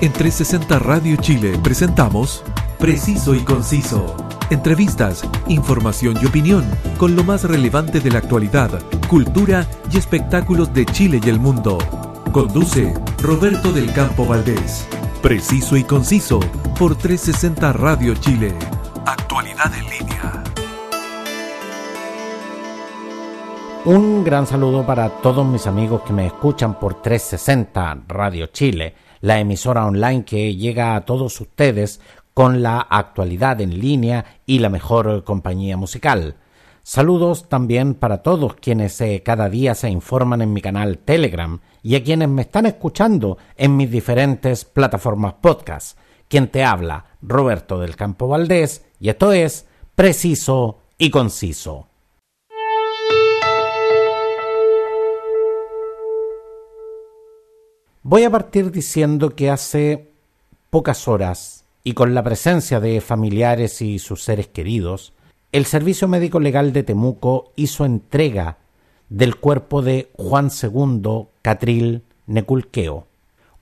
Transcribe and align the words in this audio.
En 0.00 0.12
360 0.12 0.78
Radio 0.80 1.16
Chile 1.16 1.58
presentamos 1.62 2.42
Preciso 2.78 3.34
y 3.34 3.40
Conciso. 3.40 4.16
Entrevistas, 4.50 5.24
información 5.48 6.16
y 6.20 6.26
opinión 6.26 6.64
con 6.98 7.16
lo 7.16 7.24
más 7.24 7.44
relevante 7.44 8.00
de 8.00 8.10
la 8.10 8.18
actualidad, 8.18 8.82
cultura 9.08 9.66
y 9.90 9.96
espectáculos 9.96 10.74
de 10.74 10.84
Chile 10.84 11.20
y 11.24 11.28
el 11.28 11.38
mundo. 11.38 11.78
Conduce 12.32 12.92
Roberto 13.22 13.72
del 13.72 13.92
Campo 13.92 14.26
Valdés. 14.26 14.86
Preciso 15.22 15.76
y 15.76 15.84
Conciso 15.84 16.40
por 16.78 16.96
360 16.96 17.72
Radio 17.72 18.14
Chile. 18.16 18.54
Actualidad 19.06 19.72
en 19.74 19.84
línea. 19.84 20.44
Un 23.86 24.24
gran 24.24 24.46
saludo 24.46 24.84
para 24.84 25.08
todos 25.08 25.46
mis 25.46 25.66
amigos 25.66 26.02
que 26.02 26.12
me 26.12 26.26
escuchan 26.26 26.78
por 26.78 27.02
360 27.02 28.04
Radio 28.08 28.46
Chile, 28.46 28.94
la 29.24 29.40
emisora 29.40 29.86
online 29.86 30.26
que 30.26 30.54
llega 30.54 30.94
a 30.94 31.06
todos 31.06 31.40
ustedes 31.40 31.98
con 32.34 32.62
la 32.62 32.78
actualidad 32.78 33.58
en 33.62 33.80
línea 33.80 34.42
y 34.44 34.58
la 34.58 34.68
mejor 34.68 35.24
compañía 35.24 35.78
musical. 35.78 36.36
Saludos 36.82 37.48
también 37.48 37.94
para 37.94 38.18
todos 38.18 38.52
quienes 38.56 39.00
eh, 39.00 39.22
cada 39.24 39.48
día 39.48 39.74
se 39.74 39.88
informan 39.88 40.42
en 40.42 40.52
mi 40.52 40.60
canal 40.60 40.98
Telegram 40.98 41.58
y 41.82 41.94
a 41.94 42.04
quienes 42.04 42.28
me 42.28 42.42
están 42.42 42.66
escuchando 42.66 43.38
en 43.56 43.78
mis 43.78 43.90
diferentes 43.90 44.66
plataformas 44.66 45.36
podcast. 45.40 45.98
Quien 46.28 46.48
te 46.48 46.62
habla, 46.62 47.06
Roberto 47.22 47.80
del 47.80 47.96
Campo 47.96 48.28
Valdés, 48.28 48.84
y 49.00 49.08
esto 49.08 49.32
es 49.32 49.66
Preciso 49.94 50.80
y 50.98 51.08
Conciso. 51.08 51.93
Voy 58.06 58.24
a 58.24 58.30
partir 58.30 58.70
diciendo 58.70 59.34
que 59.34 59.48
hace 59.48 60.10
pocas 60.68 61.08
horas 61.08 61.64
y 61.82 61.94
con 61.94 62.12
la 62.12 62.22
presencia 62.22 62.78
de 62.78 63.00
familiares 63.00 63.80
y 63.80 63.98
sus 63.98 64.22
seres 64.22 64.46
queridos, 64.46 65.14
el 65.52 65.64
Servicio 65.64 66.06
Médico 66.06 66.38
Legal 66.38 66.74
de 66.74 66.82
Temuco 66.82 67.52
hizo 67.56 67.86
entrega 67.86 68.58
del 69.08 69.36
cuerpo 69.36 69.80
de 69.80 70.10
Juan 70.18 70.50
II 70.50 71.28
Catril 71.40 72.02
Neculqueo, 72.26 73.06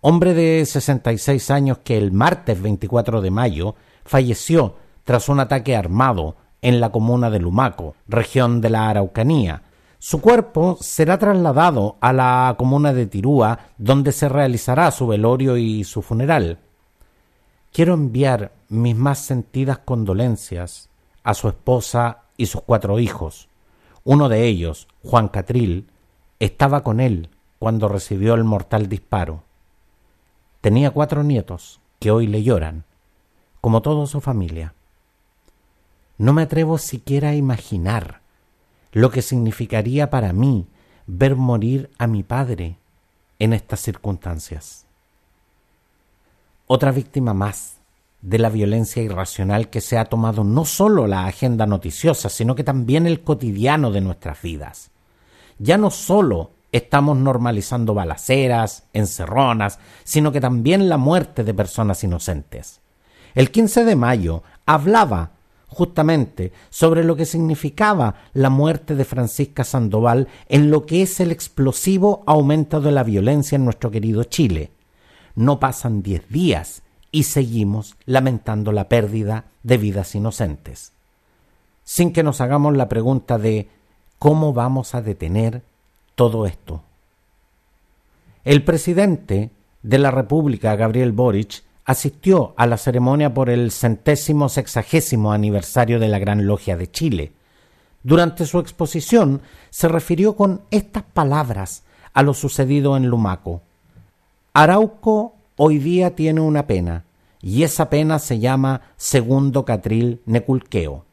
hombre 0.01 0.35
de 0.35 0.67
66 0.67 1.49
años 1.53 1.79
que 1.79 1.97
el 1.97 2.11
martes 2.11 2.61
24 2.61 3.21
de 3.21 3.31
mayo 3.31 3.77
falleció 4.05 4.75
tras 5.05 5.29
un 5.29 5.39
ataque 5.39 5.77
armado 5.77 6.35
en 6.63 6.81
la 6.81 6.91
comuna 6.91 7.31
de 7.31 7.39
Lumaco, 7.39 7.95
región 8.09 8.61
de 8.61 8.71
la 8.71 8.89
Araucanía, 8.89 9.63
su 10.05 10.21
cuerpo 10.21 10.79
será 10.81 11.17
trasladado 11.17 11.97
a 12.01 12.13
la 12.13 12.57
comuna 12.59 12.93
de 12.93 13.07
Tirúa, 13.07 13.69
donde 13.79 14.11
se 14.11 14.29
realizará 14.29 14.91
su 14.91 15.07
velorio 15.07 15.57
y 15.57 15.85
su 15.85 16.03
funeral. 16.03 16.59
Quiero 17.71 17.95
enviar 17.95 18.51
mis 18.69 18.97
más 18.97 19.21
sentidas 19.21 19.79
condolencias 19.79 20.91
a 21.23 21.35
su 21.35 21.47
esposa 21.47 22.23
y 22.37 22.47
sus 22.47 22.63
cuatro 22.63 22.99
hijos. 22.99 23.49
Uno 24.03 24.29
de 24.29 24.45
ellos, 24.45 24.89
Juan 25.05 25.29
Catril, 25.29 25.89
estaba 26.41 26.83
con 26.83 26.99
él 26.99 27.29
cuando 27.61 27.87
recibió 27.87 28.35
el 28.35 28.43
mortal 28.43 28.89
disparo. 28.89 29.45
Tenía 30.61 30.91
cuatro 30.91 31.23
nietos 31.23 31.81
que 32.01 32.11
hoy 32.11 32.27
le 32.27 32.43
lloran, 32.43 32.87
como 33.61 33.83
toda 33.83 34.09
su 34.09 34.21
familia. 34.21 34.75
No 36.19 36.33
me 36.33 36.43
atrevo 36.43 36.79
siquiera 36.79 37.29
a 37.29 37.37
imaginar 37.37 38.22
lo 38.93 39.11
que 39.11 39.23
significaría 39.23 40.11
para 40.11 40.33
mí 40.33 40.69
ver 41.07 41.37
morir 41.37 41.91
a 41.99 42.07
mi 42.07 42.23
padre 42.23 42.79
en 43.39 43.53
estas 43.53 43.81
circunstancias. 43.81 44.87
Otra 46.67 46.93
víctima 46.93 47.35
más 47.35 47.79
de 48.21 48.39
la 48.39 48.51
violencia 48.51 49.03
irracional 49.03 49.69
que 49.69 49.81
se 49.81 49.99
ha 49.99 50.05
tomado 50.05 50.45
no 50.45 50.65
solo 50.65 51.07
la 51.07 51.27
agenda 51.27 51.67
noticiosa, 51.67 52.29
sino 52.29 52.55
que 52.55 52.65
también 52.65 53.07
el 53.07 53.23
cotidiano 53.23 53.91
de 53.91 54.01
nuestras 54.01 54.41
vidas. 54.41 54.91
Ya 55.59 55.77
no 55.77 55.91
solo 55.91 56.53
estamos 56.71 57.17
normalizando 57.17 57.95
balaceras, 57.95 58.85
encerronas, 58.93 59.79
sino 60.05 60.33
que 60.33 60.41
también 60.41 60.89
la 60.89 60.97
muerte 60.97 61.45
de 61.45 61.53
personas 61.53 62.05
inocentes. 62.05 62.81
El 63.35 63.51
15 63.51 63.85
de 63.85 63.97
mayo 63.97 64.43
hablaba 64.67 65.33
justamente 65.73 66.53
sobre 66.69 67.03
lo 67.03 67.17
que 67.17 67.25
significaba 67.25 68.17
la 68.35 68.51
muerte 68.51 68.95
de 68.95 69.07
Francisca 69.07 69.65
Sandoval 69.65 70.29
en 70.49 70.71
lo 70.71 70.85
que 70.85 71.03
es 71.03 71.19
el 71.19 71.33
explosivo 71.33 72.23
aumento 72.27 72.81
de 72.81 72.93
la 72.93 73.03
violencia 73.03 73.57
en 73.57 73.65
nuestro 73.65 73.91
querido 73.91 74.25
Chile. 74.25 74.71
No 75.35 75.59
pasan 75.59 76.03
diez 76.03 76.29
días 76.29 76.83
y 77.11 77.23
seguimos 77.23 77.97
lamentando 78.05 78.71
la 78.71 78.89
pérdida 78.89 79.47
de 79.63 79.79
vidas 79.79 80.15
inocentes. 80.15 80.93
Sin 81.85 82.13
que 82.13 82.23
nos 82.23 82.43
hagamos 82.43 82.77
la 82.77 82.89
pregunta 82.89 83.39
de 83.39 83.69
cómo 84.19 84.53
vamos 84.53 84.95
a 84.95 85.01
detener 85.01 85.63
todo 86.15 86.47
esto. 86.47 86.83
El 88.45 88.63
presidente 88.63 89.51
de 89.83 89.99
la 89.99 90.11
República, 90.11 90.77
Gabriel 90.77 91.13
Boric, 91.13 91.63
asistió 91.85 92.55
a 92.57 92.67
la 92.67 92.77
ceremonia 92.77 93.35
por 93.35 93.51
el 93.51 93.71
centésimo 93.71 94.49
sexagésimo 94.49 95.33
aniversario 95.33 95.99
de 95.99 96.09
la 96.09 96.19
Gran 96.19 96.47
Logia 96.47 96.77
de 96.77 96.91
Chile. 96.91 97.33
Durante 98.03 98.47
su 98.47 98.59
exposición 98.59 99.43
se 99.71 99.89
refirió 99.89 100.37
con 100.37 100.63
estas 100.71 101.03
palabras 101.03 101.85
a 102.13 102.23
lo 102.23 102.35
sucedido 102.35 102.97
en 102.97 103.07
Lumaco. 103.07 103.63
Arauco 104.53 105.35
hoy 105.57 105.79
día 105.79 106.15
tiene 106.15 106.41
una 106.41 106.67
pena, 106.67 107.05
y 107.41 107.63
esa 107.63 107.91
pena 107.91 108.19
se 108.19 108.39
llama 108.39 108.83
Segundo 108.97 109.65
Catril 109.65 110.21
Neculqueo. 110.27 111.05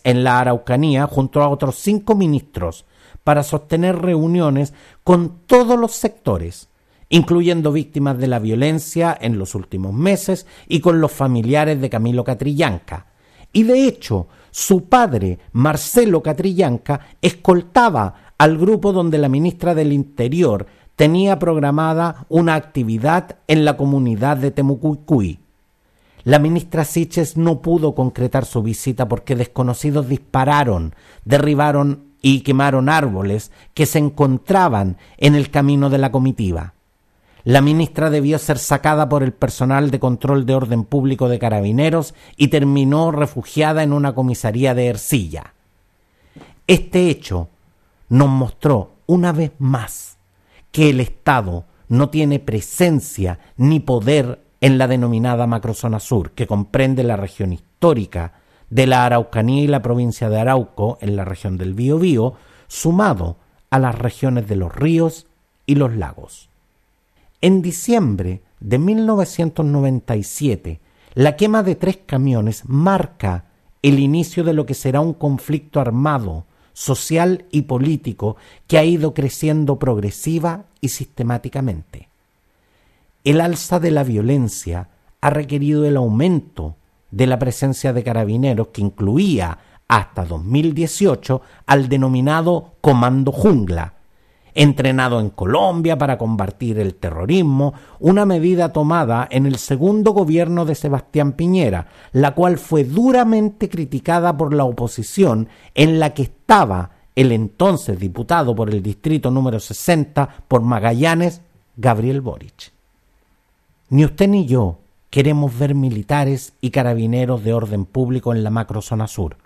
en 0.05 0.25
la 0.25 0.41
Araucanía 0.41 1.07
junto 1.07 1.43
a 1.43 1.49
otros 1.49 1.77
cinco 1.77 2.15
ministros 2.15 2.85
para 3.23 3.43
sostener 3.43 3.99
reuniones 3.99 4.75
con 5.05 5.39
todos 5.47 5.79
los 5.79 5.93
sectores, 5.93 6.69
incluyendo 7.09 7.71
víctimas 7.71 8.19
de 8.19 8.27
la 8.27 8.41
violencia 8.41 9.17
en 9.21 9.39
los 9.39 9.55
últimos 9.55 9.93
meses 9.93 10.47
y 10.67 10.81
con 10.81 11.01
los 11.01 11.13
familiares 11.13 11.81
de 11.81 11.91
Camilo 11.91 12.25
Catrillanca. 12.25 13.07
Y 13.53 13.65
de 13.65 13.87
hecho, 13.87 14.29
su 14.51 14.87
padre, 14.89 15.39
Marcelo 15.53 16.23
Catrillanca, 16.23 17.01
escoltaba 17.21 18.33
al 18.39 18.59
grupo 18.59 18.93
donde 18.93 19.19
la 19.19 19.29
ministra 19.29 19.75
del 19.75 19.93
Interior 19.93 20.67
tenía 20.97 21.39
programada 21.39 22.27
una 22.29 22.55
actividad 22.55 23.37
en 23.49 23.65
la 23.65 23.77
comunidad 23.77 24.37
de 24.37 24.51
Temucuicuy. 24.51 25.39
La 26.25 26.39
ministra 26.39 26.85
Siches 26.85 27.37
no 27.37 27.61
pudo 27.63 27.95
concretar 27.95 28.45
su 28.45 28.63
visita 28.63 29.09
porque 29.09 29.35
desconocidos 29.35 30.09
dispararon, 30.09 30.95
derribaron 31.25 32.13
y 32.23 32.41
quemaron 32.41 32.89
árboles 32.89 33.51
que 33.75 33.87
se 33.87 33.99
encontraban 33.99 34.97
en 35.19 35.35
el 35.35 35.51
camino 35.51 35.91
de 35.91 35.99
la 35.99 36.13
comitiva. 36.13 36.75
La 37.45 37.61
ministra 37.61 38.09
debió 38.09 38.39
ser 38.39 38.59
sacada 38.59 39.09
por 39.09 39.25
el 39.25 39.33
personal 39.33 39.91
de 39.91 39.99
control 39.99 40.47
de 40.47 40.55
orden 40.55 40.85
público 40.85 41.29
de 41.29 41.41
carabineros 41.41 42.15
y 42.37 42.49
terminó 42.49 43.11
refugiada 43.11 43.83
en 43.83 43.93
una 43.93 44.15
comisaría 44.15 44.75
de 44.75 44.87
Ercilla. 44.87 45.55
Este 46.69 47.11
hecho 47.11 47.49
nos 48.09 48.29
mostró 48.29 48.93
una 49.07 49.33
vez 49.33 49.51
más 49.59 50.12
que 50.73 50.91
el 50.91 51.01
Estado 51.01 51.67
no 51.89 52.11
tiene 52.11 52.41
presencia 52.41 53.39
ni 53.57 53.79
poder 53.79 54.41
en 54.61 54.79
la 54.79 54.89
denominada 54.89 55.47
macrozona 55.47 56.01
sur, 56.01 56.33
que 56.33 56.47
comprende 56.47 57.05
la 57.05 57.17
región 57.17 57.53
histórica 57.53 58.41
de 58.71 58.87
la 58.87 59.05
Araucanía 59.05 59.63
y 59.63 59.67
la 59.67 59.83
provincia 59.83 60.31
de 60.31 60.41
Arauco, 60.41 60.99
en 61.01 61.15
la 61.15 61.25
región 61.25 61.59
del 61.59 61.75
Biobío, 61.75 62.35
sumado 62.69 63.37
a 63.71 63.79
las 63.79 63.99
regiones 63.99 64.49
de 64.49 64.57
los 64.57 64.75
ríos 64.75 65.27
y 65.67 65.75
los 65.75 65.95
lagos. 65.95 66.49
En 67.43 67.61
diciembre 67.61 68.41
de 68.61 68.79
1997, 68.79 70.81
la 71.15 71.37
quema 71.37 71.63
de 71.63 71.75
tres 71.75 71.99
camiones 72.07 72.63
marca 72.67 73.45
el 73.83 73.99
inicio 73.99 74.45
de 74.45 74.55
lo 74.55 74.65
que 74.65 74.75
será 74.75 75.01
un 75.01 75.13
conflicto 75.13 75.81
armado, 75.81 76.47
social 76.73 77.47
y 77.51 77.63
político 77.63 78.37
que 78.67 78.79
ha 78.79 78.85
ido 78.85 79.15
creciendo 79.15 79.79
progresiva 79.79 80.65
y 80.81 80.89
sistemáticamente. 80.89 82.09
El 83.25 83.41
alza 83.41 83.79
de 83.79 83.91
la 83.91 84.05
violencia 84.05 84.89
ha 85.21 85.31
requerido 85.31 85.85
el 85.85 85.97
aumento 85.97 86.77
de 87.11 87.27
la 87.27 87.39
presencia 87.39 87.93
de 87.93 88.03
carabineros 88.03 88.69
que 88.69 88.81
incluía 88.81 89.59
hasta 89.87 90.25
2018 90.25 91.43
al 91.67 91.89
denominado 91.89 92.75
Comando 92.81 93.31
Jungla, 93.31 93.95
entrenado 94.55 95.21
en 95.21 95.31
Colombia 95.31 95.97
para 95.99 96.19
combatir 96.19 96.79
el 96.79 96.95
terrorismo, 96.95 97.75
una 98.01 98.27
medida 98.27 98.73
tomada 98.73 99.27
en 99.31 99.47
el 99.47 99.57
segundo 99.57 100.13
gobierno 100.13 100.65
de 100.65 100.75
Sebastián 100.75 101.33
Piñera, 101.33 101.87
la 102.13 102.35
cual 102.35 102.59
fue 102.59 102.85
duramente 102.85 103.69
criticada 103.69 104.37
por 104.37 104.55
la 104.55 104.65
oposición 104.65 105.49
en 105.75 105.99
la 105.99 106.15
que 106.15 106.23
estaba 106.23 106.91
el 107.15 107.33
entonces 107.33 107.99
diputado 107.99 108.55
por 108.55 108.71
el 108.71 108.83
distrito 108.83 109.31
número 109.31 109.61
60 109.61 110.45
por 110.49 110.63
Magallanes, 110.63 111.43
Gabriel 111.77 112.21
Boric. 112.21 112.73
Ni 113.91 114.05
usted 114.05 114.29
ni 114.29 114.47
yo 114.47 114.79
queremos 115.11 115.59
ver 115.59 115.75
militares 115.75 116.55
y 116.63 116.71
carabineros 116.71 117.45
de 117.45 117.53
orden 117.53 117.85
público 117.85 118.33
en 118.33 118.43
la 118.43 118.51
macrozona 118.51 119.07
sur. 119.07 119.37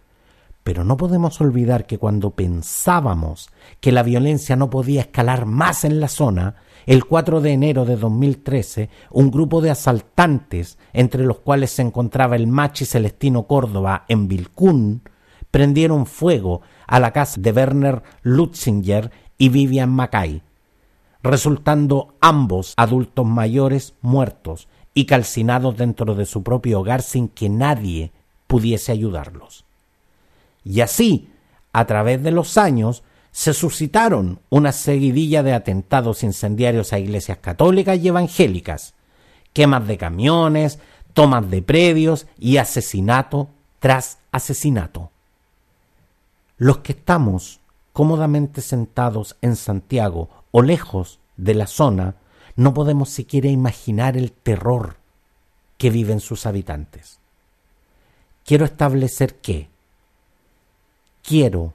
Pero 0.66 0.82
no 0.82 0.96
podemos 0.96 1.40
olvidar 1.40 1.86
que 1.86 1.96
cuando 1.96 2.32
pensábamos 2.32 3.50
que 3.78 3.92
la 3.92 4.02
violencia 4.02 4.56
no 4.56 4.68
podía 4.68 5.02
escalar 5.02 5.46
más 5.46 5.84
en 5.84 6.00
la 6.00 6.08
zona, 6.08 6.56
el 6.86 7.04
4 7.04 7.40
de 7.40 7.52
enero 7.52 7.84
de 7.84 7.94
2013, 7.94 8.90
un 9.12 9.30
grupo 9.30 9.60
de 9.60 9.70
asaltantes, 9.70 10.76
entre 10.92 11.22
los 11.22 11.38
cuales 11.38 11.70
se 11.70 11.82
encontraba 11.82 12.34
el 12.34 12.48
machi 12.48 12.84
Celestino 12.84 13.46
Córdoba 13.46 14.06
en 14.08 14.26
Vilcún, 14.26 15.02
prendieron 15.52 16.04
fuego 16.04 16.62
a 16.88 16.98
la 16.98 17.12
casa 17.12 17.40
de 17.40 17.52
Werner 17.52 18.02
Lutzinger 18.22 19.12
y 19.38 19.50
Vivian 19.50 19.90
Mackay, 19.90 20.42
resultando 21.22 22.16
ambos 22.20 22.74
adultos 22.76 23.24
mayores 23.24 23.94
muertos 24.02 24.66
y 24.94 25.04
calcinados 25.04 25.76
dentro 25.76 26.16
de 26.16 26.26
su 26.26 26.42
propio 26.42 26.80
hogar 26.80 27.02
sin 27.02 27.28
que 27.28 27.48
nadie 27.48 28.10
pudiese 28.48 28.90
ayudarlos. 28.90 29.65
Y 30.68 30.80
así, 30.80 31.30
a 31.72 31.86
través 31.86 32.24
de 32.24 32.32
los 32.32 32.58
años, 32.58 33.04
se 33.30 33.54
suscitaron 33.54 34.40
una 34.50 34.72
seguidilla 34.72 35.44
de 35.44 35.54
atentados 35.54 36.24
incendiarios 36.24 36.92
a 36.92 36.98
iglesias 36.98 37.38
católicas 37.38 37.98
y 37.98 38.08
evangélicas, 38.08 38.94
quemas 39.52 39.86
de 39.86 39.96
camiones, 39.96 40.80
tomas 41.12 41.48
de 41.48 41.62
predios 41.62 42.26
y 42.36 42.56
asesinato 42.56 43.48
tras 43.78 44.18
asesinato. 44.32 45.12
Los 46.56 46.78
que 46.78 46.92
estamos 46.92 47.60
cómodamente 47.92 48.60
sentados 48.60 49.36
en 49.42 49.54
Santiago 49.54 50.30
o 50.50 50.62
lejos 50.62 51.20
de 51.36 51.54
la 51.54 51.68
zona, 51.68 52.16
no 52.56 52.74
podemos 52.74 53.10
siquiera 53.10 53.48
imaginar 53.48 54.16
el 54.16 54.32
terror 54.32 54.96
que 55.78 55.90
viven 55.90 56.18
sus 56.18 56.44
habitantes. 56.44 57.20
Quiero 58.44 58.64
establecer 58.64 59.36
que 59.36 59.68
quiero 61.26 61.74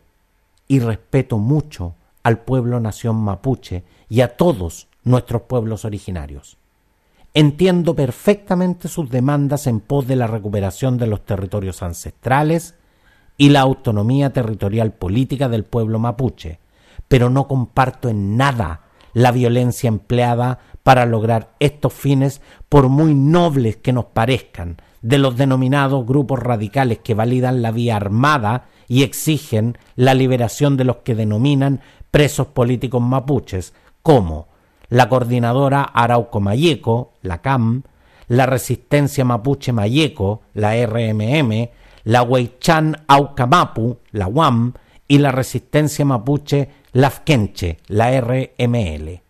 y 0.67 0.79
respeto 0.79 1.37
mucho 1.37 1.95
al 2.23 2.39
pueblo 2.39 2.79
nación 2.79 3.17
mapuche 3.17 3.83
y 4.09 4.21
a 4.21 4.37
todos 4.37 4.87
nuestros 5.03 5.43
pueblos 5.43 5.83
originarios. 5.83 6.57
Entiendo 7.33 7.95
perfectamente 7.95 8.87
sus 8.87 9.09
demandas 9.09 9.67
en 9.67 9.79
pos 9.81 10.07
de 10.07 10.15
la 10.15 10.27
recuperación 10.27 10.97
de 10.97 11.07
los 11.07 11.25
territorios 11.25 11.83
ancestrales 11.83 12.75
y 13.37 13.49
la 13.49 13.61
autonomía 13.61 14.31
territorial 14.31 14.93
política 14.93 15.49
del 15.49 15.65
pueblo 15.65 15.99
mapuche, 15.99 16.59
pero 17.07 17.29
no 17.29 17.47
comparto 17.47 18.09
en 18.09 18.37
nada 18.37 18.81
la 19.13 19.31
violencia 19.31 19.87
empleada 19.87 20.59
para 20.83 21.05
lograr 21.05 21.55
estos 21.59 21.93
fines, 21.93 22.41
por 22.69 22.89
muy 22.89 23.13
nobles 23.13 23.77
que 23.77 23.93
nos 23.93 24.05
parezcan, 24.05 24.77
de 25.01 25.17
los 25.17 25.35
denominados 25.35 26.05
grupos 26.05 26.39
radicales 26.39 26.99
que 26.99 27.13
validan 27.13 27.61
la 27.61 27.71
vía 27.71 27.95
armada 27.97 28.67
y 28.91 29.03
exigen 29.03 29.77
la 29.95 30.13
liberación 30.13 30.75
de 30.75 30.83
los 30.83 30.97
que 30.97 31.15
denominan 31.15 31.79
presos 32.11 32.47
políticos 32.47 33.01
mapuches, 33.01 33.73
como 34.03 34.49
la 34.89 35.07
coordinadora 35.07 35.83
Arauco 35.83 36.41
Mayeco, 36.41 37.13
la 37.21 37.41
CAM, 37.41 37.83
la 38.27 38.47
Resistencia 38.47 39.23
Mapuche 39.23 39.71
Mayeco, 39.71 40.41
la 40.55 40.73
RMM, 40.85 41.69
la 42.03 42.21
Huaychan 42.21 43.05
Aucamapu, 43.07 43.99
la 44.11 44.27
UAM, 44.27 44.73
y 45.07 45.19
la 45.19 45.31
Resistencia 45.31 46.03
Mapuche 46.03 46.67
Lafkenche, 46.91 47.77
la 47.87 48.19
RML. 48.19 49.21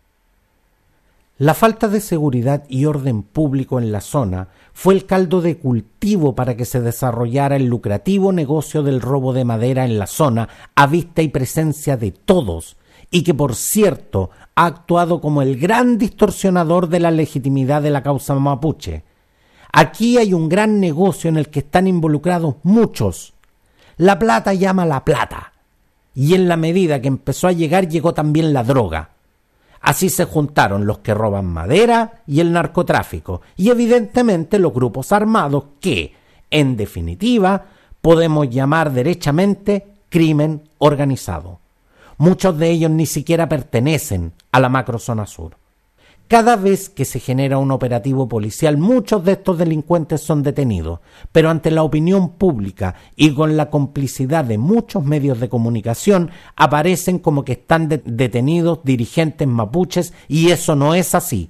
La 1.41 1.55
falta 1.55 1.87
de 1.87 2.01
seguridad 2.01 2.65
y 2.69 2.85
orden 2.85 3.23
público 3.23 3.79
en 3.79 3.91
la 3.91 4.01
zona 4.01 4.49
fue 4.73 4.93
el 4.93 5.07
caldo 5.07 5.41
de 5.41 5.57
cultivo 5.57 6.35
para 6.35 6.55
que 6.55 6.65
se 6.65 6.81
desarrollara 6.81 7.55
el 7.55 7.65
lucrativo 7.65 8.31
negocio 8.31 8.83
del 8.83 9.01
robo 9.01 9.33
de 9.33 9.43
madera 9.43 9.83
en 9.83 9.97
la 9.97 10.05
zona 10.05 10.49
a 10.75 10.85
vista 10.85 11.23
y 11.23 11.29
presencia 11.29 11.97
de 11.97 12.11
todos, 12.11 12.77
y 13.09 13.23
que 13.23 13.33
por 13.33 13.55
cierto 13.55 14.29
ha 14.53 14.67
actuado 14.67 15.19
como 15.19 15.41
el 15.41 15.57
gran 15.57 15.97
distorsionador 15.97 16.89
de 16.89 16.99
la 16.99 17.09
legitimidad 17.09 17.81
de 17.81 17.89
la 17.89 18.03
causa 18.03 18.35
mapuche. 18.35 19.03
Aquí 19.73 20.19
hay 20.19 20.35
un 20.35 20.47
gran 20.47 20.79
negocio 20.79 21.27
en 21.27 21.37
el 21.37 21.49
que 21.49 21.61
están 21.61 21.87
involucrados 21.87 22.57
muchos. 22.61 23.33
La 23.97 24.19
plata 24.19 24.53
llama 24.53 24.85
la 24.85 25.03
plata. 25.03 25.53
Y 26.13 26.35
en 26.35 26.47
la 26.47 26.55
medida 26.55 27.01
que 27.01 27.07
empezó 27.07 27.47
a 27.47 27.51
llegar 27.51 27.87
llegó 27.87 28.13
también 28.13 28.53
la 28.53 28.63
droga. 28.63 29.15
Así 29.81 30.09
se 30.09 30.25
juntaron 30.25 30.85
los 30.85 30.99
que 30.99 31.13
roban 31.13 31.45
madera 31.45 32.21
y 32.27 32.39
el 32.39 32.51
narcotráfico, 32.51 33.41
y 33.57 33.69
evidentemente 33.69 34.59
los 34.59 34.73
grupos 34.73 35.11
armados 35.11 35.65
que, 35.79 36.13
en 36.51 36.77
definitiva, 36.77 37.65
podemos 38.01 38.49
llamar 38.49 38.91
derechamente 38.91 39.87
crimen 40.09 40.69
organizado. 40.77 41.59
Muchos 42.17 42.57
de 42.59 42.69
ellos 42.69 42.91
ni 42.91 43.07
siquiera 43.07 43.49
pertenecen 43.49 44.33
a 44.51 44.59
la 44.59 44.69
macrozona 44.69 45.25
sur. 45.25 45.60
Cada 46.31 46.55
vez 46.55 46.87
que 46.87 47.03
se 47.03 47.19
genera 47.19 47.57
un 47.57 47.71
operativo 47.71 48.29
policial, 48.29 48.77
muchos 48.77 49.25
de 49.25 49.33
estos 49.33 49.57
delincuentes 49.57 50.21
son 50.21 50.43
detenidos, 50.43 51.01
pero 51.33 51.49
ante 51.49 51.71
la 51.71 51.83
opinión 51.83 52.29
pública 52.35 52.95
y 53.17 53.33
con 53.33 53.57
la 53.57 53.69
complicidad 53.69 54.45
de 54.45 54.57
muchos 54.57 55.03
medios 55.03 55.41
de 55.41 55.49
comunicación, 55.49 56.31
aparecen 56.55 57.19
como 57.19 57.43
que 57.43 57.51
están 57.51 57.89
detenidos 57.89 58.79
dirigentes 58.85 59.45
mapuches 59.45 60.13
y 60.29 60.51
eso 60.51 60.73
no 60.73 60.95
es 60.95 61.15
así. 61.15 61.49